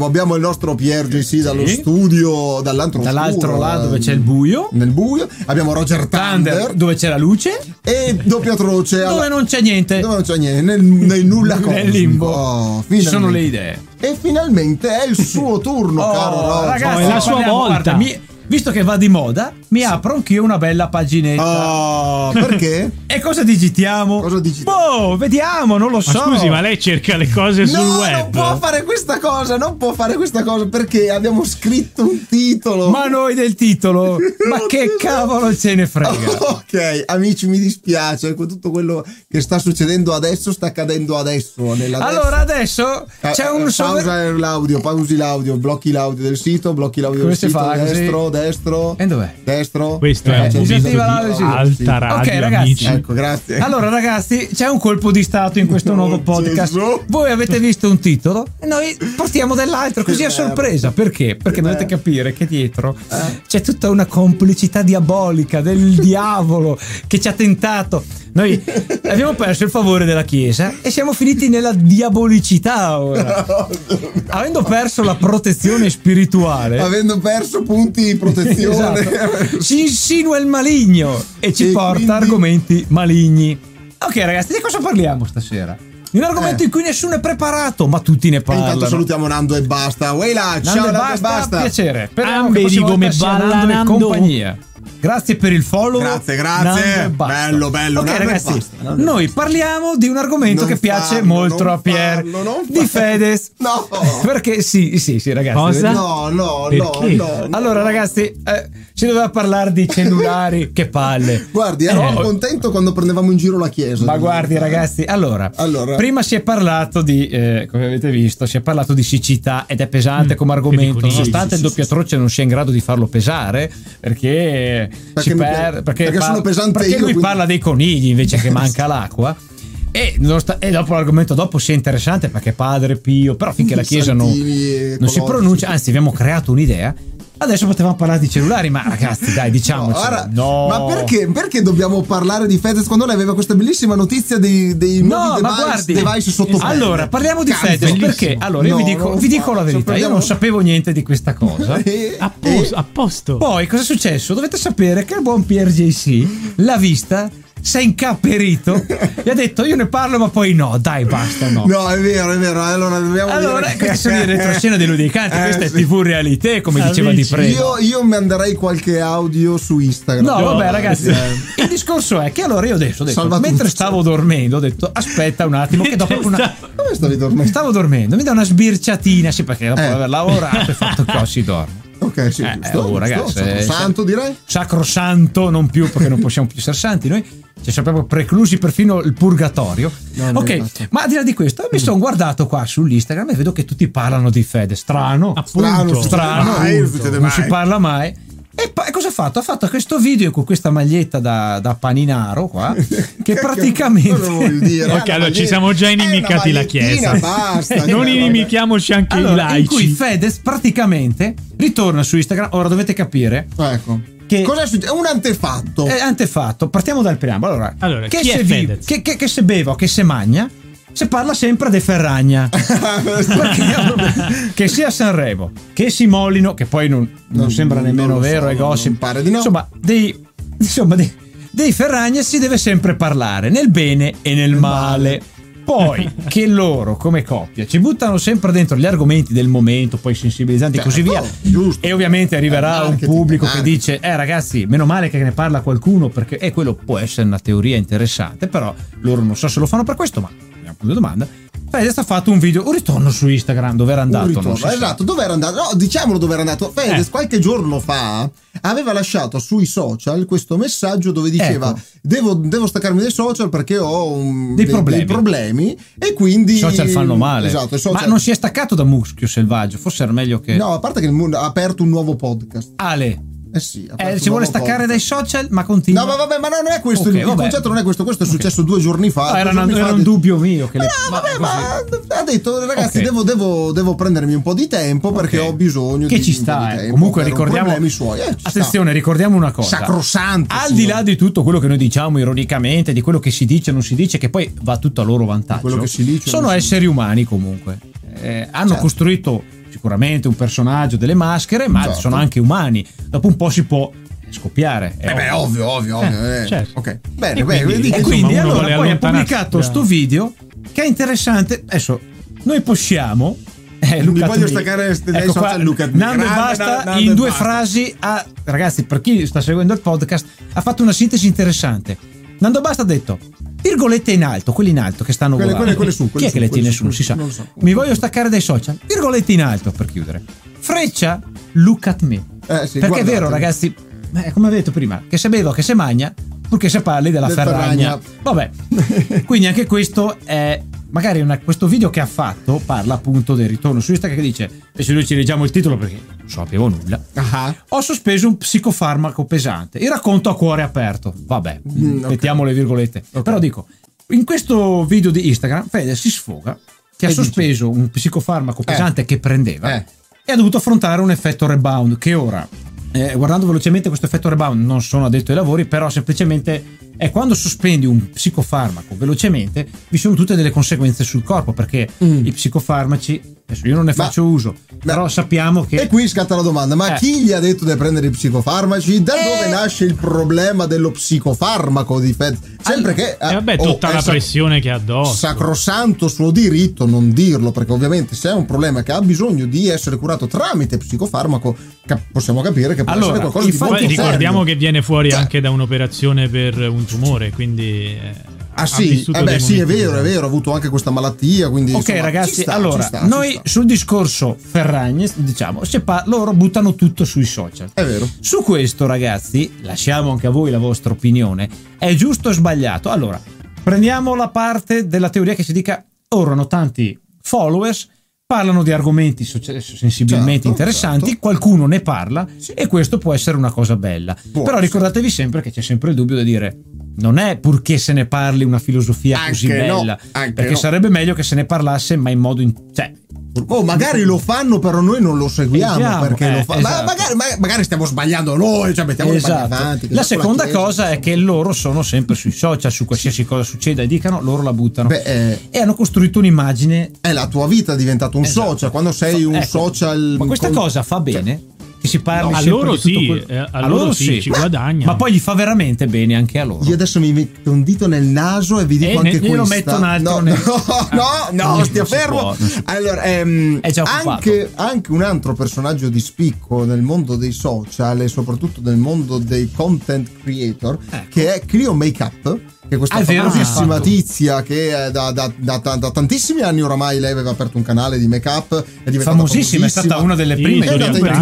[0.00, 1.74] Abbiamo il nostro Pier JC dallo Sì.
[1.74, 4.68] studio, dall'altro, Dall'altro oscuro, lato dove c'è il buio.
[4.70, 5.26] Nel buio.
[5.46, 7.58] Abbiamo Roger Thunder, Thunder dove c'è la luce.
[7.82, 9.02] e doppia croce.
[9.02, 9.98] alla- Dove non c'è niente.
[9.98, 11.72] dove non c'è niente, nel, nel nulla cosmico.
[11.72, 12.26] Nel limbo.
[12.28, 13.80] Oh, Ci sono le idee.
[13.98, 16.68] E finalmente è il suo turno, Oh, caro Roger.
[16.68, 17.66] ragazzi, Oh, è la sua volta.
[17.66, 21.42] guarda, mi- visto che va di moda, mi apro anch'io una bella paginetta.
[21.42, 22.90] Oh, perché?
[23.10, 24.20] E cosa digitiamo?
[24.20, 25.06] Cosa digitiamo?
[25.08, 26.18] Boh, vediamo, non lo Ma so.
[26.24, 28.12] scusi, ma lei cerca le cose sul no, web?
[28.12, 32.90] non può fare questa cosa, non può fare questa cosa perché abbiamo scritto un titolo.
[32.90, 34.18] Ma noi del titolo,
[34.50, 36.36] ma che cavolo ce ne frega?
[36.68, 38.34] Ok, amici, mi dispiace.
[38.34, 41.74] Tutto quello che sta succedendo adesso sta accadendo adesso.
[41.98, 47.00] Allora adesso Eh, c'è eh, un pausa l'audio, pausi l'audio, blocchi l'audio del sito, blocchi
[47.00, 47.92] l'audio Come del si sito, fa, così?
[47.94, 48.96] destro, destro.
[48.98, 49.34] E dov'è?
[49.42, 49.56] Destro.
[49.98, 50.96] Questo Eh, è di di sì.
[50.96, 52.54] alta radio, Ok, ragazzi.
[52.64, 52.84] amici.
[52.86, 53.58] Ecco, grazie.
[53.58, 56.72] Allora ragazzi, c'è un colpo di stato in questo Oh, nuovo podcast.
[56.74, 57.02] Gesù.
[57.08, 60.90] Voi avete visto un titolo e noi portiamo dell'altro così a sorpresa.
[60.92, 61.36] Perché?
[61.36, 63.16] Perché Che dovete capire che dietro Eh.
[63.46, 68.04] c'è tutta una complicità diabolica del diavolo che ci ha tentato.
[68.30, 68.62] Noi
[69.08, 73.44] abbiamo perso il favore della Chiesa e siamo finiti nella diabolicità ora.
[74.28, 76.78] Avendo perso la protezione spirituale.
[76.78, 79.00] Avendo perso punti di protezione.
[79.00, 79.47] Esatto.
[79.58, 83.58] Si insinua il maligno e ci E porta quindi- argomenti maligni.
[83.98, 85.76] Ok, ragazzi, di cosa parliamo stasera?
[86.10, 86.66] Di un argomento Eh.
[86.66, 88.66] in cui nessuno è preparato, ma tutti ne E parlano.
[88.68, 90.06] intanto salutiamo Nando e basta.
[90.12, 90.32] Nando ciao e
[90.62, 91.60] Nando e basta, basta.
[91.60, 92.08] piacere.
[92.10, 94.58] Speriamo che la prossima come volta sia balla Nando e compagnia.
[95.00, 96.00] Grazie per il follow.
[96.00, 97.08] Grazie, grazie.
[97.10, 101.62] Bello, bello, Ok, ragazzi, basta, noi parliamo di un argomento Non che piace farlo, molto
[101.62, 102.14] non a Pier.
[102.14, 102.84] farlo, non di.
[102.86, 103.50] Fedez.
[103.68, 103.86] No.
[104.24, 105.56] Perché sì, sì, sì, ragazzi.
[105.56, 105.90] Cosa?
[105.92, 107.14] No, no, Perché?
[107.14, 107.56] no, no, no.
[107.56, 111.46] Allora, ragazzi, eh, si doveva parlare di cellulari, che palle.
[111.50, 114.04] Guardi, ero Eh, contento quando prendevamo in giro la chiesa.
[114.04, 115.94] Ma guardi, ragazzi, allora, Allora.
[115.96, 119.80] prima si è parlato di, eh, come avete visto, si è parlato di siccità ed
[119.80, 123.06] è pesante come argomento, nonostante sì, il sì, doppiatroce non sia in grado di farlo
[123.06, 127.46] pesare, perché, Perché ci mi- per- perché, perché sono pesante perché io, lui quindi- parla
[127.46, 129.36] dei conigli invece che manca l'acqua.
[129.90, 134.12] E, nonost- e dopo l'argomento dopo sia interessante perché padre Pio, però finché la Chiesa
[134.12, 134.28] non,
[134.98, 136.94] non si pronuncia, anzi abbiamo creato un'idea,
[137.38, 139.98] adesso potevamo parlare di cellulari, ma ragazzi dai No, diciamoci.
[140.06, 140.66] ora- no.
[140.68, 145.02] Ma perché, perché dobbiamo parlare di Fedez quando lei aveva questa bellissima notizia dei, dei
[145.02, 146.72] No, nuovi ma device, guardi, device sotto pelle?
[146.72, 148.06] allora parliamo di Cazzo, Fedez bellissimo.
[148.06, 151.02] perché allora io No, vi dico, vi dico la verità, io non sapevo niente di
[151.02, 151.76] questa cosa.
[151.88, 153.36] E- A posto, a posto.
[153.38, 154.34] Poi cosa è successo?
[154.34, 158.84] Dovete sapere che il buon Pier JC l'ha vista, si è incapperito
[159.22, 161.64] e ha detto io ne parlo ma poi no, dai basta no.
[161.66, 162.62] No, è vero, è vero.
[162.62, 165.84] Allora dobbiamo Allora, dire queste sono le retroscene dei ludicanti, Eh, questa è sì.
[165.84, 167.78] TV Realité, come diceva Di Amici, Prego.
[167.78, 170.24] Io, io manderei qualche audio su Instagram.
[170.24, 171.08] No, No, vabbè, ragazzi.
[171.08, 171.62] eh.
[171.62, 174.88] Il discorso è che allora io adesso ho detto, Salva mentre stavo dormendo, ho detto
[174.92, 177.46] aspetta un attimo, che dopo una, Come stavi dormendo?
[177.50, 179.84] stavo dormendo, mi dà una sbirciatina, sì, perché dopo Eh.
[179.86, 181.86] aver lavorato e fatto che si dorme.
[182.00, 184.36] Ok, sì, Eh, giusto, oh, giusto, ragazzi, eh, Santo direi.
[184.44, 187.24] sacrosanto, non più perché non possiamo più essere santi noi.
[187.62, 189.90] Ci siamo proprio preclusi perfino il purgatorio.
[190.14, 193.52] No, ok, ma al di là di questo, mi sono guardato qua sull'Instagram e vedo
[193.52, 194.74] che tutti parlano di fede.
[194.74, 195.68] Strano, Appunto.
[195.68, 196.78] Strano, strano, mai,
[197.18, 198.26] non si parla mai.
[198.60, 199.38] E poi cosa ha fatto?
[199.38, 202.74] Ha fatto questo video con questa maglietta da, da paninaro qua,
[203.22, 204.18] che praticamente...
[204.18, 204.90] Cosa vuol dire?
[204.98, 207.12] Ok, allora ci siamo già inimicati la Chiesa.
[207.16, 207.86] Basta.
[207.86, 209.94] non cioè, inimichiamoci anche Allora, i in cui laici.
[209.94, 212.48] Fedez praticamente ritorna su Instagram.
[212.52, 214.16] Ora dovete capire Ecco.
[214.28, 214.94] Che- Cosa è successo?
[214.94, 215.86] È un antefatto.
[215.86, 217.54] È antefatto, partiamo dal preambolo.
[217.54, 220.02] Allora, Allora, che, chi è se vi- che, che- che se beva o che se
[220.02, 220.48] magna,
[220.92, 222.48] se parla sempre de Ferragna.
[222.52, 228.42] Perché- che sia Sanremo, che Simolino, che poi non, non Non- sembra non nemmeno vero,
[228.46, 228.98] so, è gossip.
[228.98, 229.36] pare di no.
[229.38, 230.26] Insomma, dei,
[230.58, 231.12] insomma, dei,
[231.50, 235.20] dei Ferragna si deve sempre parlare, nel bene e nel male.
[235.68, 240.78] Poi che loro come coppia ci buttano sempre dentro gli argomenti del momento, poi sensibilizzanti
[240.78, 241.20] e così via.
[241.20, 241.86] Certo, giusto.
[241.86, 243.76] E ovviamente arriverà un pubblico che marketing.
[243.76, 247.38] dice: Eh, ragazzi, meno male che ne parla qualcuno, perché eh, quello può essere una
[247.38, 248.48] teoria interessante.
[248.48, 250.30] Però loro non so se lo fanno per questo, ma
[250.64, 251.28] è una domanda.
[251.70, 254.24] Fedez ha fatto un video, un ritorno su Instagram dove era andato.
[254.24, 255.54] Un ritorno, esatto, dove era andato?
[255.56, 256.72] No, diciamolo dove era andato.
[256.74, 257.10] Fedez Eh.
[257.10, 258.28] qualche giorno fa
[258.62, 261.80] aveva lasciato sui social questo messaggio dove diceva Ecco.
[262.00, 265.04] devo, devo staccarmi dai social perché ho un- Dei problemi.
[265.04, 266.54] problemi e quindi...
[266.54, 267.48] I social fanno male.
[267.48, 270.56] Esatto, social- Ma non si è staccato da Muschio Selvaggio, forse era meglio che.
[270.56, 272.72] No, a parte che il mondo ha aperto un nuovo podcast.
[272.76, 274.88] Ale, Eh sì, eh, si vuole staccare podcast.
[274.88, 276.02] dai social, ma continua.
[276.02, 277.08] No, ma vabbè, ma no, non è questo.
[277.08, 278.04] Ok, il, il concetto non è questo.
[278.04, 279.28] Questo è successo due giorni fa.
[279.28, 280.68] Ah, due era, una- fa era ha un dubbio mio.
[280.68, 280.84] Che le...
[280.84, 283.04] No, vabbè, ma ha detto ragazzi, Ok.
[283.04, 286.36] devo, devo- devo prendermi un po' di tempo perché ho bisogno che di ci un
[286.36, 286.74] po' sta.
[286.74, 286.90] di eh.
[286.90, 287.88] Comunque ricordiamo.
[287.88, 288.20] suoi.
[288.20, 288.48] Eh, ci sta.
[288.50, 289.78] attenzione, ricordiamo una cosa.
[289.78, 290.54] Sacrosanto.
[290.54, 293.70] Al di là di tutto quello che noi diciamo ironicamente, di quello che si dice
[293.70, 295.60] o non si dice, che poi va tutto a loro vantaggio.
[295.62, 297.78] Quello che si dice sono esseri umani comunque.
[298.20, 298.82] Eh, hanno Certo.
[298.82, 299.42] costruito
[299.78, 302.00] sicuramente un personaggio, delle maschere, ma Certo.
[302.00, 302.84] sono anche umani.
[303.06, 303.90] Dopo un po' si può
[304.28, 304.96] scoppiare.
[304.98, 306.34] Eh beh, ovvio, ovvio, ovvio.
[306.42, 306.46] eh.
[306.46, 306.78] certo.
[306.80, 306.98] Ok.
[307.12, 307.64] Bene, E bene.
[307.64, 310.34] quindi- E quindi allora poi ha pubblicato da- sto video
[310.72, 311.62] che è interessante.
[311.66, 312.00] Adesso
[312.42, 313.36] noi possiamo.
[313.80, 314.46] Eh, Mi look at voglio me.
[314.48, 315.88] staccare Ecco qua, me.
[315.92, 317.44] Nando basta Nando in due basta.
[317.44, 317.94] frasi.
[318.00, 321.96] ha- ragazzi, per chi sta seguendo il podcast, ha fatto una sintesi interessante.
[322.38, 323.18] Nando Basta ha detto
[323.60, 326.28] virgolette in alto, quelli in alto che stanno Quelle- quelle- quelle su, quelle Chi è
[326.28, 326.90] su, che le tiene su, su?
[326.90, 327.16] Si sa.
[327.28, 327.46] so.
[327.60, 328.78] Mi voglio staccare dai social.
[328.86, 330.22] Virgolette in alto per chiudere.
[330.58, 331.20] Freccia,
[331.52, 332.14] look at me.
[332.46, 333.04] Eh, sì, Perché è guardate.
[333.10, 333.74] vero, ragazzi,
[334.14, 336.12] eh, come ho detto prima, che se bevo, che se magna,
[336.48, 337.98] purché se parli della Del ferragna.
[337.98, 338.00] Ferragna.
[338.22, 338.50] Vabbè,
[339.26, 340.62] quindi anche questo è.
[340.90, 344.50] Magari una- questo video che ha fatto parla appunto del ritorno su Instagram che dice,
[344.74, 347.54] e se noi ci leggiamo il titolo perché non sapevo nulla, Ah.
[347.68, 349.78] ho sospeso un psicofarmaco pesante.
[349.78, 351.12] Il racconto a cuore aperto.
[351.14, 353.04] Vabbè, Mm, mettiamo le virgolette.
[353.12, 353.22] Ok.
[353.22, 353.66] Però dico,
[354.08, 356.58] in questo video di Instagram, Fede si sfoga
[356.96, 359.84] che ha E dice- sospeso un psicofarmaco pesante che prendeva Eh.
[360.24, 362.48] e ha dovuto affrontare un effetto rebound che ora,
[362.92, 366.64] eh, guardando velocemente questo effetto rebound, non sono addetto ai lavori, però semplicemente
[366.98, 372.26] è quando sospendi un psicofarmaco velocemente, vi sono tutte delle conseguenze sul corpo, perché Mm.
[372.26, 374.54] i psicofarmaci, adesso io non ne Ma- faccio uso,
[374.84, 375.76] però sappiamo che...
[375.76, 376.98] E qui scatta la domanda: ma Eh.
[376.98, 379.02] chi gli ha detto di prendere i psicofarmaci?
[379.02, 379.24] Da Eh.
[379.24, 382.36] dove nasce il problema dello psicofarmaco di Fed?
[382.60, 383.12] Sempre che.
[383.12, 385.14] E vabbè, oh, tutta è la pressione che ha addosso.
[385.14, 389.68] Sacrosanto suo diritto non dirlo, perché ovviamente se è un problema che ha bisogno di
[389.68, 391.56] essere curato tramite psicofarmaco,
[391.86, 394.52] cap- possiamo capire che può Allora, essere qualcosa di molto Poi ricordiamo serio.
[394.52, 399.22] che viene fuori Cioè- anche da un'operazione per un tumore, quindi eh, Ah sì, eh
[399.22, 402.42] beh, sì, è vero, è vero, ha avuto anche questa malattia, quindi Ok insomma, ragazzi,
[402.42, 407.70] sta, allora, sta, noi sul discorso Ferragne, diciamo, pa- loro buttano tutto sui social.
[407.72, 408.08] È vero.
[408.18, 411.48] Su questo ragazzi, lasciamo anche a voi la vostra opinione,
[411.78, 412.90] è giusto o sbagliato?
[412.90, 413.22] Allora,
[413.62, 417.88] prendiamo la parte della teoria che si dica, ora hanno tanti followers,
[418.28, 421.18] parlano di argomenti sensibilmente Certo, interessanti, certo.
[421.20, 424.14] qualcuno ne parla e questo può essere una cosa bella.
[424.30, 426.58] Può Però ricordatevi sempre che c'è sempre il dubbio di dire
[426.96, 430.56] non è purché se ne parli una filosofia così Anche no, bella, anche perché no.
[430.58, 432.92] sarebbe meglio che se ne parlasse ma in modo in- cioè,
[433.50, 436.00] Oh, magari lo fanno, però noi non lo seguiamo.
[436.00, 436.84] Perché eh, lo fa- ma esatto.
[436.84, 439.54] magari, ma- magari stiamo sbagliando noi, cioè mettiamo Esatto.
[439.54, 439.88] avanti.
[439.90, 440.58] La seconda Chiesa.
[440.58, 444.42] cosa è che loro sono sempre sui social, su qualsiasi cosa succeda e dicano, loro
[444.42, 444.88] la buttano.
[444.88, 446.90] Beh, eh, e hanno costruito un'immagine.
[447.00, 448.48] è la tua vita è diventato un Esatto.
[448.50, 448.70] social.
[448.70, 450.16] Quando sei un Ecco, social.
[450.18, 451.42] Ma questa con- cosa fa cioè, bene?
[451.80, 454.30] Che si parli No, a loro di tutto sì, quello- eh, a loro sì, ci
[454.30, 454.84] guadagnano.
[454.90, 456.64] Ma poi gli fa veramente bene anche a loro.
[456.64, 459.36] Io adesso mi metto un dito nel naso e vi dico Eh, anche ne- io
[459.36, 459.70] lo questa.
[459.72, 460.54] metto un altro no, nel- no,
[460.92, 462.18] no, Ah, no, stia fermo.
[462.18, 462.36] può.
[462.64, 468.60] allora, ehm, anche, anche un altro personaggio di spicco nel mondo dei social e soprattutto
[468.62, 471.06] nel mondo dei content creator, Ecco.
[471.10, 472.38] che è Clio Makeup.
[472.68, 473.80] Che è questa Ah, famosissima ah.
[473.80, 477.98] tizia che da, da- da- da- da tantissimi anni oramai lei aveva aperto un canale
[477.98, 478.62] di make-up.
[478.84, 481.12] È diventata famosissima, è stata una delle Sì, prime è andata youtuber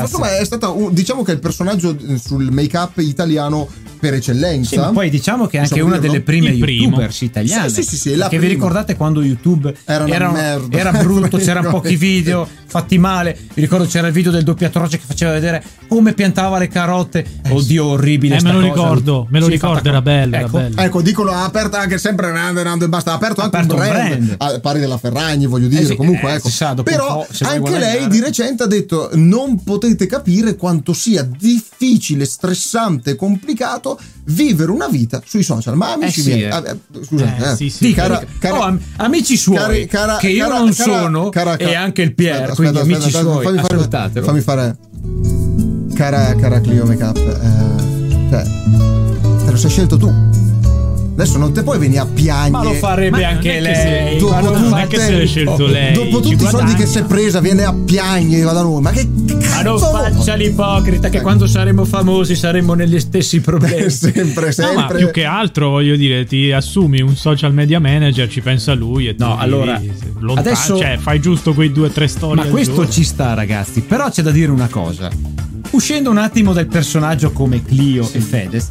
[0.00, 3.68] insomma, è stata diciamo che è il personaggio eh, sul make-up italiano
[4.06, 4.68] per eccellenza.
[4.68, 6.10] Sì, ma poi diciamo che è anche una dirlo?
[6.12, 6.82] delle prime Il primo.
[6.84, 7.68] youtubers italiane.
[7.68, 10.78] Sì, sì, sì, sì, la Che vi ricordate quando YouTube Era una era, merda.
[10.78, 13.36] era brutto, c'erano pochi video fatti male.
[13.54, 17.24] Vi ricordo c'era il video del doppiatroce che faceva vedere come piantava le carotte.
[17.48, 18.36] Oddio, orribile.
[18.36, 18.72] Eh, sta me lo cosa.
[18.82, 20.80] ricordo, me lo Sì, ricordo, era bello, era Ecco, bello.
[20.80, 23.12] Ecco, dicono ha aperto anche sempre Nando e e basta.
[23.12, 24.34] Ha aperto anche aperto un brand, brand.
[24.38, 25.82] a pari della Ferragni, voglio dire.
[25.82, 26.48] Eh sì, comunque, eh, ecco.
[26.48, 33.10] sa, Però anche lei di recente ha detto: Non potete capire quanto sia difficile, stressante
[33.12, 35.76] e complicato vivere una vita sui social.
[35.76, 36.48] Ma amici Eh sì, miei, eh.
[36.48, 37.86] ah, eh, scusate, Eh, sì, sì.
[37.86, 38.32] Dica, Cara- dica.
[38.38, 42.32] cara- Oh, am- amici suoi cari- cara- che io non sono e anche il Pier
[42.50, 44.76] Aspetta, quindi aspetta, amici aspetta, suoi fammi fare, ascoltatelo fammi fare
[45.94, 48.44] cara, cara Clio Makeup eh, cioè
[49.44, 50.12] te lo sei scelto tu
[51.18, 54.40] adesso non te puoi venire a piagnere ma lo farebbe Ma anche lei Dopo ma
[54.40, 55.92] non tutte- se l'è scelto Oh, lei.
[55.94, 58.90] dopo tutti i soldi che si è presa viene a piagnere va da noi ma
[58.90, 61.24] che Ma non cazzo faccia l'ipocrita che Ecco.
[61.24, 63.88] quando saremo famosi saremo negli stessi problemi.
[63.90, 68.28] sempre No, ma sempre più che altro voglio dire, ti assumi un social media manager,
[68.28, 69.80] ci pensa lui e tu No, vivi allora,
[70.18, 72.90] lontano, adesso- cioè fai giusto quei due o tre storie Ma questo giorno.
[72.90, 73.80] ci sta, ragazzi.
[73.80, 75.10] Però c'è da dire una cosa.
[75.70, 78.70] Uscendo un attimo dal personaggio come Clio e Fedez,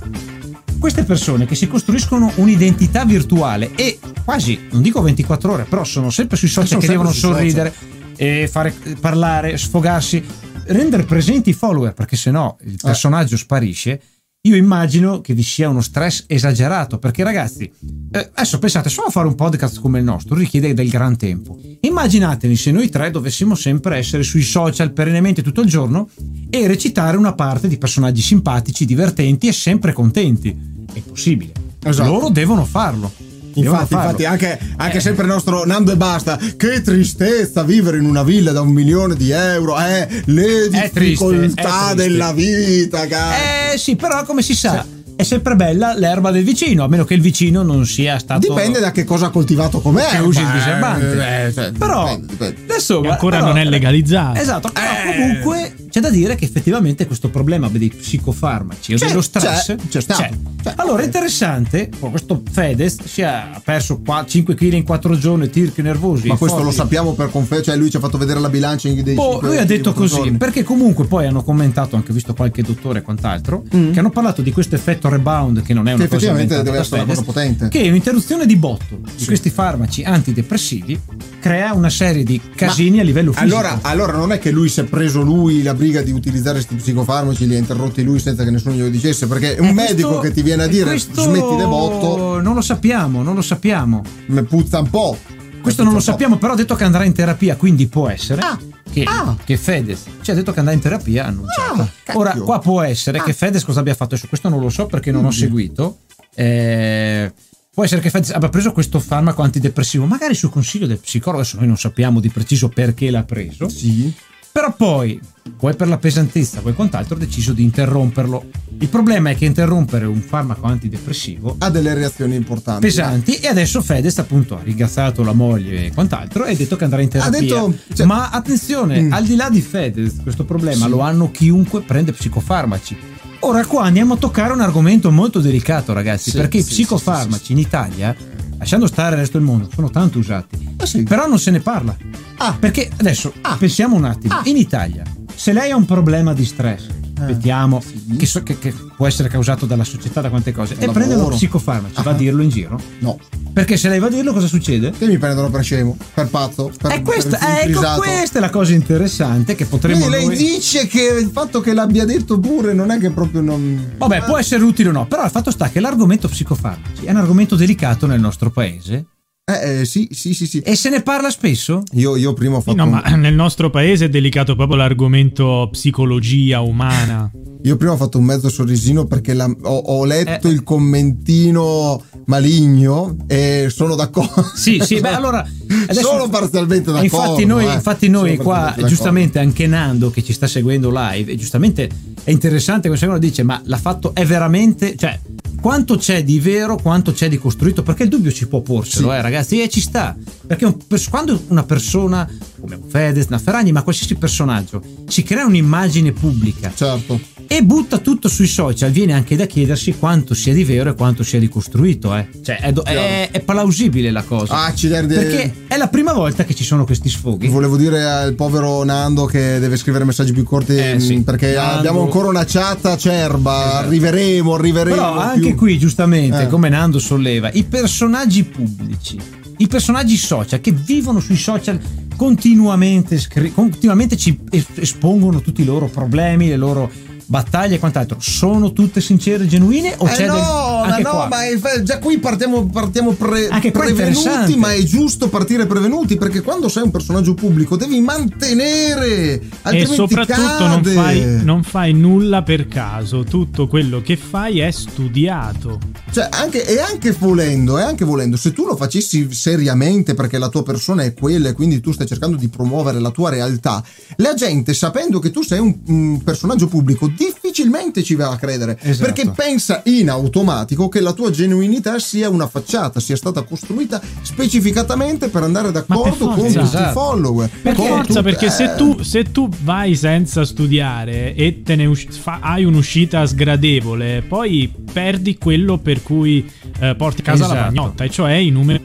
[0.79, 6.09] queste persone che si costruiscono un'identità virtuale e quasi, non dico 24 ore, però sono
[6.09, 7.35] sempre sui social Sono che devono sui social.
[7.37, 7.73] sorridere
[8.15, 10.23] e fare, parlare, sfogarsi,
[10.67, 14.01] rendere presenti i follower, perché sennò il personaggio sparisce.
[14.45, 17.63] Io immagino che vi sia uno stress esagerato, perché ragazzi,
[18.11, 21.59] eh, adesso pensate, solo fare un podcast come il nostro richiede del gran tempo.
[21.85, 26.09] Immaginatevi se noi tre dovessimo sempre essere sui social perennemente tutto il giorno
[26.49, 30.49] e recitare una parte di personaggi simpatici, divertenti e sempre contenti.
[30.91, 31.51] È impossibile.
[31.83, 32.09] Esatto.
[32.09, 33.11] Loro devono farlo.
[33.53, 35.01] Infatti, infatti, anche, anche Eh.
[35.01, 36.37] sempre il nostro Nando e basta.
[36.57, 39.79] Che tristezza vivere in una villa da un milione di euro.
[39.79, 41.95] Eh, le difficoltà triste.
[41.95, 43.73] della vita, cazzo.
[43.73, 47.13] Eh sì, però come si sa, è sempre bella l'erba del vicino, a meno che
[47.13, 48.47] il vicino non sia stato...
[48.47, 50.07] Dipende da che cosa ha coltivato com'è.
[50.09, 51.45] che usi il Eh, diserbante.
[51.47, 52.61] eh, cioè, però dipende, dipende.
[52.73, 54.39] adesso E ancora però- non è legalizzato.
[54.39, 55.15] Esatto, però Eh.
[55.17, 59.75] comunque c'è da dire che effettivamente questo problema dei psicofarmaci o C'è, dello stress c'è,
[59.89, 60.21] c'è stato.
[60.61, 60.73] C'è.
[60.77, 65.49] Allora, interessante, oh, questo Fedez si è ha perso qua 5 kg in 4 giorni,
[65.49, 66.27] tirchi nervosi.
[66.27, 66.77] Ma questo lo forti.
[66.79, 67.63] sappiamo per conferma.
[67.63, 70.37] Cioè, lui ci ha fatto vedere la bilancia dei cinque- lui ha detto così, giorni.
[70.37, 74.51] perché comunque poi hanno commentato, anche visto qualche dottore e quant'altro, che hanno parlato di
[74.51, 76.03] questo effetto rebound, che non è una.
[76.03, 77.67] Che cosa effettivamente deve essere una cosa potente.
[77.69, 80.99] Che un'interruzione di botto di questi farmaci antidepressivi
[81.39, 83.55] crea una serie di casini Ma a livello fisico.
[83.57, 86.75] Allora, allora non è che lui si è preso lui la briga di utilizzare questi
[86.75, 89.27] psicofarmaci, li ha interrotti lui senza che nessuno glielo dicesse.
[89.27, 92.61] Perché un Eh, medico questo- che ti viene a dire smetti de botto, Non lo
[92.61, 94.03] sappiamo, non lo sappiamo.
[94.27, 95.17] mi puzza un po'.
[95.65, 98.59] Questo non lo sappiamo, però ha detto che andrà in terapia, quindi può essere Ah,
[98.91, 99.35] che, ah.
[99.43, 101.81] che Fedez ci ha detto che andrà in terapia, ha annunciato.
[102.05, 102.17] Ah.
[102.17, 103.33] Ora, qua può essere che Ah.
[103.33, 105.31] Fedez cosa abbia fatto, Su questo non lo so perché non ho Mm.
[105.31, 105.97] seguito.
[106.35, 107.33] Eh,
[107.73, 111.57] può essere che Fedez abbia preso questo farmaco antidepressivo, magari su consiglio del psicologo, adesso
[111.57, 113.67] noi non sappiamo di preciso perché l'ha preso.
[113.67, 114.13] Sì.
[114.55, 115.19] Però poi,
[115.59, 118.45] vuoi per la pesantezza, vuoi quant'altro, ha deciso di interromperlo.
[118.79, 122.79] Il problema è che interrompere un farmaco antidepressivo Ha delle reazioni importanti.
[122.87, 126.85] pesanti e adesso Fedez appunto ha rigazzato la moglie e quant'altro e ha detto che
[126.85, 127.37] andrà in terapia.
[127.37, 129.11] Ha detto- cioè- Ma attenzione, Mm.
[129.11, 130.89] al di là di Fedez, questo problema Sì.
[130.89, 132.97] lo hanno chiunque prende psicofarmaci.
[133.39, 137.51] Ora qua andiamo a toccare un argomento molto delicato ragazzi, Sì, perché sì, i psicofarmaci
[137.51, 138.15] in Italia,
[138.57, 140.73] lasciando stare il resto del mondo, sono tanto usati.
[140.77, 141.03] Ah, sì.
[141.03, 141.95] Però non se ne parla.
[142.37, 142.55] Ah.
[142.59, 143.55] Perché adesso Ah.
[143.57, 144.41] pensiamo un attimo, Ah.
[144.45, 148.15] in Italia, se lei ha un problema di stress, Eh, mettiamo, sì.
[148.17, 151.29] che, so- che- che può essere causato dalla società, da quante cose, e prende uno
[151.29, 152.13] psicofarmaci, va Ah.
[152.13, 152.79] a dirlo in giro?
[152.99, 153.17] No.
[153.53, 154.91] Perché se lei va a dirlo cosa succede?
[154.91, 158.49] Che mi prendono per scemo, per pazzo, per, E questa, per ecco, questa è la
[158.49, 162.73] cosa interessante che potremmo Quindi lei noi- dice che il fatto che l'abbia detto pure
[162.73, 163.93] non è che proprio non.
[163.97, 167.17] Vabbè, può essere utile o no, però il fatto sta che l'argomento psicofarmaci è un
[167.17, 169.05] argomento delicato nel nostro paese
[169.47, 170.57] Eh, eh, sì, sì, sì, sì.
[170.61, 171.83] e se ne parla spesso.
[171.93, 172.75] Io, io prima ho fatto.
[172.77, 177.29] no, un- ma nel nostro paese è delicato proprio l'argomento psicologia umana.
[177.61, 180.51] Io prima ho fatto un mezzo sorrisino perché la- ho, ho letto Eh.
[180.51, 184.49] il commentino maligno e sono d'accordo.
[184.55, 185.45] Sì, sì, beh, allora
[185.87, 187.03] adesso- Sono parzialmente d'accordo.
[187.15, 187.73] Infatti noi, eh.
[187.73, 191.87] infatti noi qua, giustamente anche Nando che ci sta seguendo live, e giustamente
[192.23, 195.19] è interessante questo uno dice, ma l'ha fatto è veramente, cioè,
[195.65, 199.15] quanto c'è di vero, quanto c'è di costruito, perché il dubbio ci può porselo, Sì.
[199.15, 200.15] eh, ragazzi, e ci sta.
[200.45, 200.77] Perché un
[201.09, 202.29] quando una persona,
[202.59, 207.19] come Fedez, una Ferragni, ma qualsiasi personaggio, si crea un'immagine pubblica Certo.
[207.47, 211.23] E butta tutto sui social, viene anche da chiedersi quanto sia di vero e quanto
[211.23, 212.27] sia di costruito, eh.
[212.43, 214.63] Cioè, è, do- è- è plausibile la cosa.
[214.65, 214.73] Ah.
[214.75, 217.47] Perché è la prima volta che ci sono questi sfoghi.
[217.47, 221.17] Volevo dire al povero Nando che deve scrivere messaggi più corti Eh, sì.
[221.17, 223.79] mh, perché Nando- abbiamo ancora una chat acerba.
[223.79, 224.95] Arriveremo, arriveremo.
[224.95, 225.55] Però anche più.
[225.55, 226.47] qui, giustamente, Eh.
[226.47, 229.17] come Nando solleva, i personaggi pubblici,
[229.57, 231.79] i personaggi social che vivono sui social
[232.15, 236.89] continuamente, scri- continuamente ci es- espongono tutti i loro problemi, le loro
[237.27, 241.01] battaglie e quant'altro, sono tutte sincere e genuine o Eh c'è no, del- ma anche
[241.01, 241.27] no, qua?
[241.27, 245.65] ma è- già qui partiamo, partiamo pre- Anche qua è prevenuti, ma è giusto partire
[245.65, 251.63] prevenuti perché quando sei un personaggio pubblico devi mantenere, e altrimenti soprattutto non fai, non
[251.63, 255.79] fai nulla per caso, tutto quello che fai è studiato.
[256.11, 260.49] Cioè, anche, e anche volendo, e anche volendo, se tu lo facessi seriamente perché la
[260.49, 263.83] tua persona è quella e quindi tu stai cercando di promuovere la tua realtà,
[264.17, 268.77] la gente sapendo che tu sei un, un personaggio pubblico difficilmente ci va a credere
[268.81, 269.11] Esatto.
[269.11, 275.29] perché pensa in automatico che la tua genuinità sia una facciata, sia stata costruita specificatamente
[275.29, 276.43] per andare d'accordo con forza.
[276.43, 276.99] tutti i Esatto.
[276.99, 277.49] follower.
[277.61, 281.75] Per con forza, tutte- perché se eh, tu, se tu vai senza studiare e te
[281.75, 287.47] ne usci- fa- hai un'uscita sgradevole, poi perdi quello per cui eh, porti a casa
[287.47, 287.65] la Esatto.
[287.73, 288.83] pagnotta, e cioè i numeri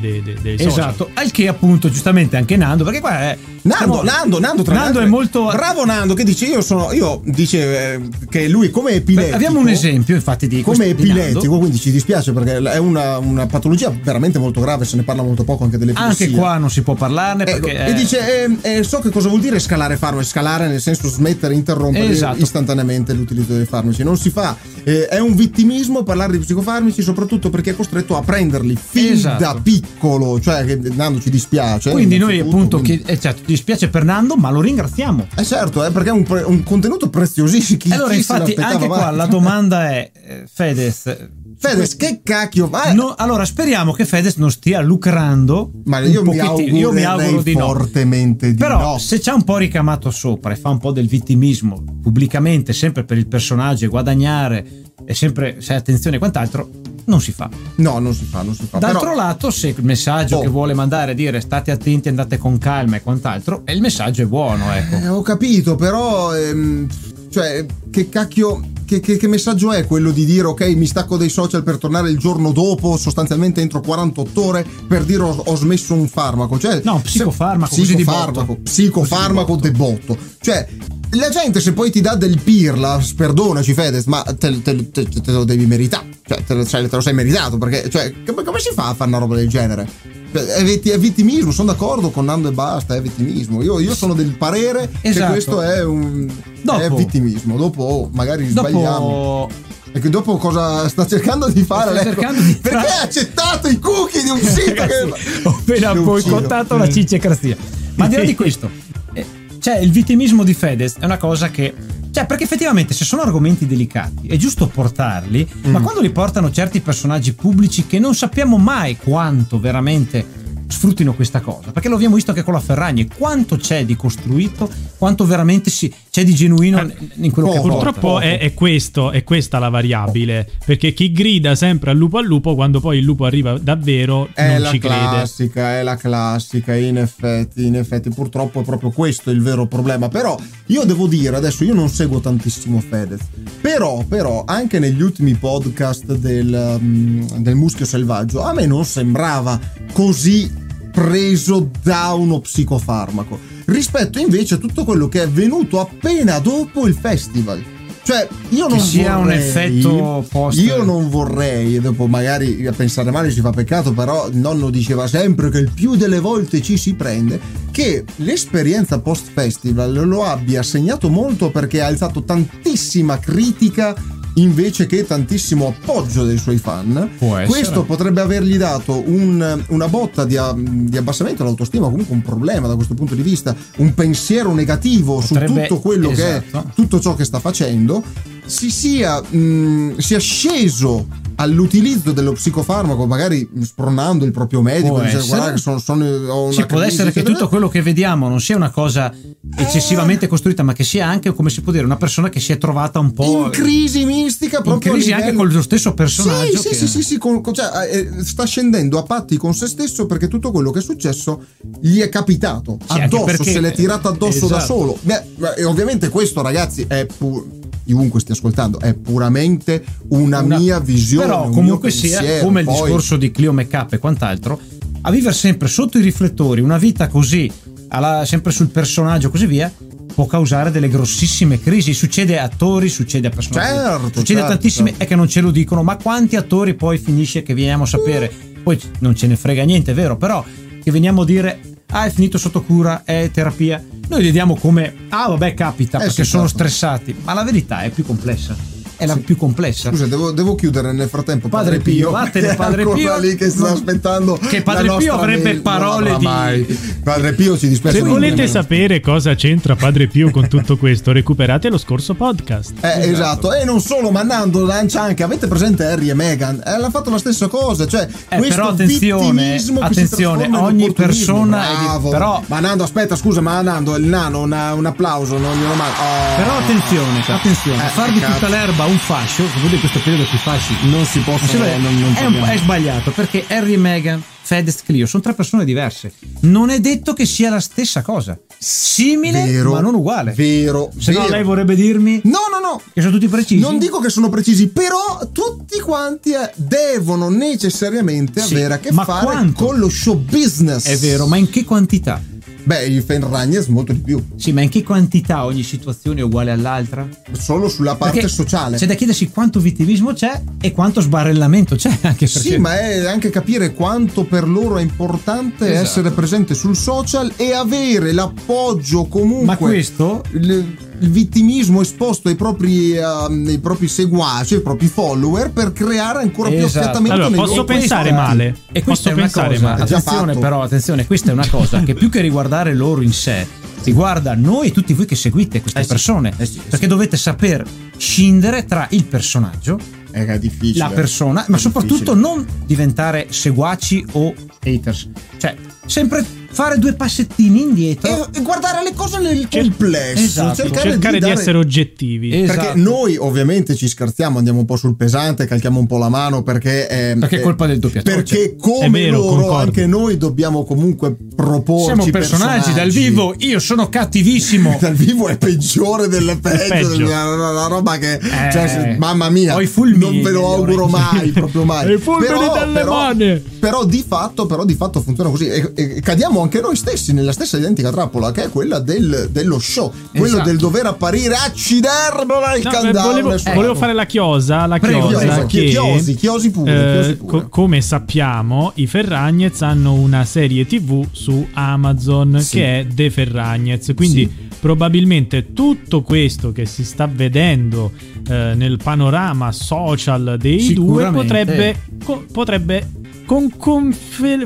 [0.00, 0.68] dei, dei, dei social.
[0.90, 3.38] Esatto, al che appunto giustamente anche Nando, perché qua è...
[3.64, 5.46] Nando, Nando, Nando, tra Nando l'altro è molto...
[5.52, 9.68] bravo Nando che dice io sono io dice eh, che lui come epiletico Abbiamo un
[9.68, 14.60] esempio infatti di come epiletico, quindi ci dispiace perché è una, una patologia veramente molto
[14.60, 17.66] grave, se ne parla molto poco anche delle Anche qua non si può parlarne Ecco,
[17.66, 17.84] perché...
[17.86, 21.08] e eh, dice eh, eh, so che cosa vuol dire scalare farmaci scalare nel senso
[21.08, 22.42] smettere interrompere Esatto.
[22.42, 27.50] istantaneamente l'utilizzo dei farmaci non si fa eh, è un vittimismo parlare di psicofarmaci soprattutto
[27.50, 29.42] perché è costretto a prenderli fin Esatto.
[29.42, 33.52] da piccolo cioè che Nando ci dispiace Quindi noi appunto, quindi- che, eh, certo, ti
[33.52, 35.28] dispiace per Nando, ma lo ringraziamo.
[35.36, 37.61] eh certo, eh, perché è un, un contenuto preziosissimo.
[37.62, 39.16] Chi, allora, chi infatti, anche qua mai?
[39.16, 41.16] la domanda è: eh, Fedez,
[41.58, 42.92] Fedez, che cacchio fa?
[42.92, 45.70] No, allora speriamo che Fedez non stia lucrando.
[45.84, 46.76] Ma io mi, pochettino.
[46.76, 47.66] io mi auguro di no.
[47.66, 48.98] fortemente di Però no.
[48.98, 53.16] se c'ha un po' ricamato sopra e fa un po' del vittimismo pubblicamente, sempre per
[53.18, 54.66] il personaggio e guadagnare
[55.04, 56.68] e sempre se attenzione e quant'altro,
[57.06, 57.48] non si fa.
[57.76, 58.78] No, non si fa, non si fa.
[58.78, 60.40] D'altro Però- lato, se il messaggio Oh.
[60.40, 64.22] che vuole mandare è dire state attenti, andate con calma e quant'altro, e il messaggio
[64.22, 64.94] è buono, ecco.
[64.96, 66.34] Eh, ho capito, però.
[66.36, 66.86] ehm,
[67.32, 68.70] cioè, che cacchio.
[68.92, 72.10] Che, che- che messaggio è quello di dire ok mi stacco dai social per tornare
[72.10, 76.58] il giorno dopo sostanzialmente entro 48 ore per dire ho, ho smesso un farmaco?
[76.58, 80.18] Cioè No, psicofarmaco, psicofarmaco psicofarmaco de botto.
[80.38, 80.68] Cioè
[81.12, 85.32] la gente se poi ti dà del pirla perdonaci Fedez ma te, te- te- te
[85.32, 88.58] lo devi meritare cioè te, lo- cioè, te lo sei meritato perché cioè, come, come
[88.58, 89.88] si fa a fare una roba del genere
[90.32, 94.14] è, vitti- è vittimismo sono d'accordo con Nando e basta è vittimismo io, io sono
[94.14, 95.32] del parere che Esatto.
[95.32, 96.30] questo è un
[96.62, 96.80] Dopo.
[96.80, 102.00] è vittimismo dopo oh, magari sbagliamo Dopo e che dopo cosa sta cercando di fare
[102.02, 106.78] cercando di perché ha accettato i cookie di un sito Ragazzi, che ho appena boicottato
[106.78, 107.56] la cicciacrazia.
[107.96, 108.70] Ma al di là di questo,
[109.12, 109.26] eh,
[109.60, 111.74] cioè il vittimismo di Fedez è una cosa che.
[112.12, 115.82] Cioè, perché effettivamente se sono argomenti delicati è giusto portarli, ma Mm.
[115.82, 121.70] quando li portano certi personaggi pubblici che non sappiamo mai quanto veramente sfruttino questa cosa,
[121.70, 125.92] perché lo abbiamo visto anche con la Ferragni, quanto c'è di costruito, quanto veramente si-
[126.12, 127.68] c'è di genuino Eh, in quello che poco.
[127.68, 127.84] porta.
[127.84, 130.46] Purtroppo è, è questo, è questa la variabile.
[130.62, 134.46] Perché chi grida sempre al lupo al lupo, quando poi il lupo arriva davvero, è
[134.52, 134.94] non la ci crede.
[134.94, 140.08] classica, è la classica, in effetti, in effetti purtroppo è proprio questo il vero problema.
[140.08, 143.22] Però io devo dire, adesso io non seguo tantissimo Fedez,
[143.62, 149.58] però, però anche negli ultimi podcast del, mm, del Muschio Selvaggio a me non sembrava
[149.94, 150.52] così
[150.92, 156.94] preso da uno psicofarmaco rispetto invece a tutto quello che è venuto appena dopo il
[156.94, 157.62] festival.
[158.04, 162.72] Cioè, io non sia un vorrei- effetto post- Io non vorrei, e dopo magari a
[162.72, 166.60] pensare male si fa peccato, però il nonno diceva sempre che il più delle volte
[166.60, 167.38] ci si prende,
[167.70, 173.94] che l'esperienza post festival lo abbia segnato molto perché ha alzato tantissima critica
[174.34, 177.10] invece che tantissimo appoggio dei suoi fan.
[177.46, 182.66] Questo potrebbe avergli dato un- una botta di, a- di abbassamento all'autostima, comunque un problema
[182.68, 186.70] da questo punto di vista, un pensiero negativo Potrebbe- su tutto quello che è esatto.
[186.74, 188.02] tutto ciò che sta facendo
[188.44, 195.26] si sia, mh, sia sceso all'utilizzo dello psicofarmaco, magari spronando il proprio medico, Può dicendo
[195.26, 198.56] guarda che sono, sono Sì, può crisi", essere che tutto quello che vediamo non sia
[198.56, 199.12] una cosa
[199.56, 202.58] eccessivamente costruita, ma che sia anche, come si può dire, una persona che si è
[202.58, 205.94] trovata un po' in crisi mistica in proprio a crisi livello- anche con lo stesso
[205.94, 206.56] personaggio.
[206.58, 209.66] Sì, sì, che- sì, sì, sì, con- cioè, eh, sta scendendo a patti con se
[209.66, 211.44] stesso perché tutto quello che è successo
[211.80, 214.64] gli è capitato addosso, perché- se l'è tirato addosso da esatto.
[214.74, 214.98] solo.
[215.00, 215.22] Beh,
[215.56, 221.26] e ovviamente questo, ragazzi, è pu- chiunque stia ascoltando, è puramente una, Una- mia visione.
[221.26, 222.44] Però comunque sia, pensiero.
[222.44, 224.60] come il Poi- discorso di Clio Make e quant'altro,
[225.02, 227.50] a vivere sempre sotto i riflettori, una vita così,
[227.88, 229.72] alla- sempre sul personaggio e così via,
[230.14, 231.94] può causare delle grossissime crisi.
[231.94, 233.68] Succede a attori, succede a personaggi.
[233.74, 235.04] Certo, succede a certo, tantissimi, certo.
[235.04, 238.30] è che non ce lo dicono, ma quanti attori poi finisce che veniamo a sapere?
[238.62, 240.44] Poi non ce ne frega niente, è vero, però
[240.84, 241.58] che veniamo a dire,
[241.92, 243.82] ah è finito sotto cura, è terapia.
[244.08, 246.58] Noi li diamo come, ah vabbè capita, Eh, perché sì, sono certo.
[246.58, 248.54] stressati, ma la verità è più complessa.
[249.02, 249.90] È la più complessa.
[249.90, 251.48] Scusa, devo, devo chiudere nel frattempo.
[251.48, 253.18] Padre Pio, vattene, Padre Pio.
[253.18, 254.38] lì che sta aspettando.
[254.38, 255.60] Che Padre la Pio avrebbe mail.
[255.62, 256.78] parole di- mai.
[257.02, 257.96] Padre Pio, ci dispiace.
[257.98, 262.72] Se volete sapere cosa c'entra Padre Pio con tutto questo, recuperate lo scorso podcast.
[262.80, 263.52] Eh, esatto.
[263.52, 265.22] e non solo, ma Nando lancia anche.
[265.22, 266.62] Avete presente Harry e Meghan?
[266.64, 267.86] Eh, l'ha fatto la stessa cosa.
[267.86, 272.10] Cioè, Eh, questo però attenzione, si attenzione, ogni persona è di- Bravo.
[272.10, 275.94] però- Ma Nando, aspetta, scusa, ma Nando, il nano, una- un applauso, non glielo mando.
[275.98, 276.36] Oh.
[276.36, 278.32] Però attenzione, attenzione, Eh, far di cazzo.
[278.34, 281.52] tutta l'erba un fascio, soprattutto in questo periodo più fasci, Non si possono.
[281.58, 285.22] non vede, non- non è, un è sbagliato perché Harry e Meghan, Fedez Clio sono
[285.22, 286.12] tre persone diverse.
[286.40, 288.38] Non è detto che sia la stessa cosa.
[288.58, 290.32] Simile, Vero, ma non uguale.
[290.36, 290.90] Vero.
[290.98, 291.32] Se no, vero.
[291.32, 292.80] lei vorrebbe dirmi No, no, no.
[292.92, 293.60] che sono tutti precisi.
[293.60, 298.90] Non dico che sono precisi, però tutti quanti eh, devono necessariamente Sì, avere a che
[298.92, 299.64] fare quanto?
[299.64, 300.84] con lo show business.
[300.86, 302.20] È vero, ma in che quantità?
[302.64, 306.22] Beh, i Fan Ragnez molto di più, Sì, ma in che quantità ogni situazione è
[306.22, 307.06] uguale all'altra?
[307.32, 308.76] solo sulla parte Perché sociale.
[308.76, 313.04] C'è da chiedersi quanto vittimismo c'è e quanto sbarellamento c'è anche perché Sì, ma è
[313.06, 315.84] anche capire quanto per loro è importante Esatto.
[315.86, 319.46] essere presente sul social e avere l'appoggio comunque.
[319.46, 320.64] Ma questo Il,
[321.02, 326.48] il vittimismo esposto ai propri, ehm, ai propri seguaci, ai propri follower per creare ancora
[326.48, 326.78] più Esatto.
[326.78, 328.56] affiatamento Allora, posso loro pensare male?
[328.72, 329.82] E Posso questa è una pensare cosa, male.
[329.82, 333.46] Attenzione però, attenzione, questa è una cosa che più che riguardare loro in sé,
[333.84, 336.86] riguarda noi e tutti voi che seguite queste Eh sì, persone, eh sì, eh perché
[336.86, 337.64] dovete saper
[337.96, 339.78] scindere tra il personaggio
[340.12, 340.78] è difficile.
[340.86, 342.20] la persona, ma soprattutto difficile.
[342.20, 345.08] non diventare seguaci o haters.
[345.38, 348.28] Cioè, sempre fare due passettini indietro.
[348.32, 350.54] E, e guardare le cose nel complesso, esatto.
[350.62, 352.30] cercare, Cercare di, dare- essere oggettivi.
[352.30, 352.78] Eh, Perché Esatto.
[352.78, 356.88] noi ovviamente ci scherziamo, andiamo un po' sul pesante, calchiamo un po' la mano perché...
[356.88, 358.16] eh, Perché è colpa del doppiatore.
[358.16, 359.56] Perché come È vero, loro concordo.
[359.56, 364.76] anche noi dobbiamo comunque proporci Siamo personaggi, dal vivo, io sono cattivissimo.
[364.82, 367.04] Dal vivo è peggiore del peggio, peggio.
[367.04, 368.14] una roba che...
[368.14, 369.56] Eh, cioè, se- mamma mia,
[369.96, 371.92] non ve lo auguro mai, proprio mai.
[371.94, 373.42] I fulmini delle mani.
[373.58, 377.32] però di fatto, però di fatto funziona così e, e cadiamo anche noi stessi nella
[377.32, 380.44] stessa identica trappola che è quella del- dello show, quello Esatto.
[380.48, 383.06] del dover apparire acciderbola il No, eh, countdown.
[383.10, 383.52] volevo, Ecco.
[383.54, 387.30] volevo fare la chiosa, la Prego, chiosa che, Chiosi, chiosi pure, eh, chiosi pure.
[387.42, 392.56] co- come sappiamo, i Ferragnez hanno una serie TV su Amazon Sì.
[392.56, 397.92] che è The Ferragnez, quindi probabilmente tutto questo che si sta vedendo
[398.28, 402.86] eh, nel panorama social dei due potrebbe, co- potrebbe
[403.26, 403.50] con-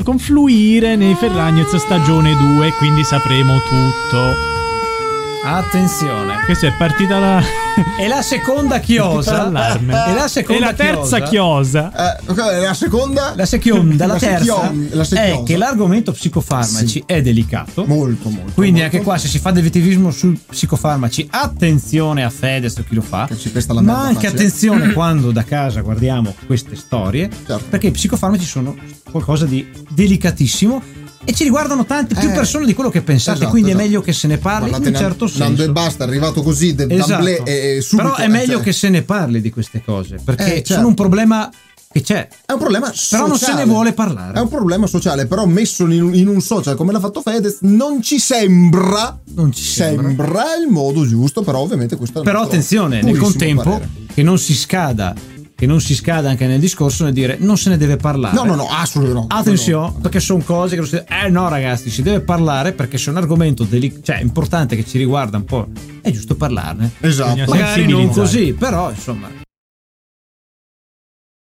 [0.02, 4.55] confluire nei Ferragnez stagione 2, quindi sapremo tutto.
[5.48, 6.42] Attenzione.
[6.44, 7.40] Questa è partita la,
[7.96, 9.44] E la seconda chiosa.
[9.44, 9.92] l'allarme.
[10.08, 11.90] E la seconda E la terza chiosa.
[11.90, 12.16] chiosa.
[12.26, 13.32] Eh, la seconda?
[13.36, 17.02] La seconda, la, La terza secchion- la è che l'argomento psicofarmaci Sì.
[17.06, 17.84] è delicato.
[17.86, 18.50] Molto, molto.
[18.54, 18.96] Quindi molto.
[18.96, 23.02] anche qua se si fa del vittivismo sul psicofarmaci, attenzione a Fedez o chi lo
[23.02, 23.26] fa.
[23.28, 27.62] Che ci pesta la Ma merda anche attenzione quando da casa guardiamo queste storie, Certo.
[27.70, 28.74] perché i psicofarmaci sono
[29.12, 30.82] qualcosa di delicatissimo
[31.26, 33.84] e ci riguardano tante più Eh, persone di quello che pensate, esatto, quindi esatto.
[33.84, 35.72] è meglio che se ne parli Guardate, in un certo Nando e senso.
[35.72, 37.26] basta, è arrivato così, de- Esatto.
[37.44, 38.08] e, subito.
[38.10, 40.74] Però è meglio cioè, che se ne parli di queste cose, perché Eh, certo.
[40.74, 41.50] sono un problema
[41.92, 42.28] che c'è.
[42.46, 43.64] È un problema Però non se sociale.
[43.64, 44.38] ne vuole parlare.
[44.38, 47.58] È un problema sociale, però messo in un, in un social come l'ha fatto Fedez,
[47.62, 49.18] non ci sembra.
[49.34, 50.42] Non ci sembra.
[50.62, 53.88] il modo giusto, però ovviamente questo è Però attenzione, nel contempo parere.
[54.14, 55.14] che non si scada,
[55.56, 58.34] che non si scada anche nel discorso nel dire non se ne deve parlare.
[58.34, 59.40] No, no, no, assolutamente no.
[59.40, 63.08] Attenzione, perché sono cose che non si Eh no, ragazzi, si deve parlare perché se
[63.08, 65.68] è un argomento delic- cioè, importante che ci riguarda un po'.
[66.02, 66.92] È giusto parlarne.
[67.00, 67.50] Esatto.
[67.50, 69.44] Magari non così, però insomma.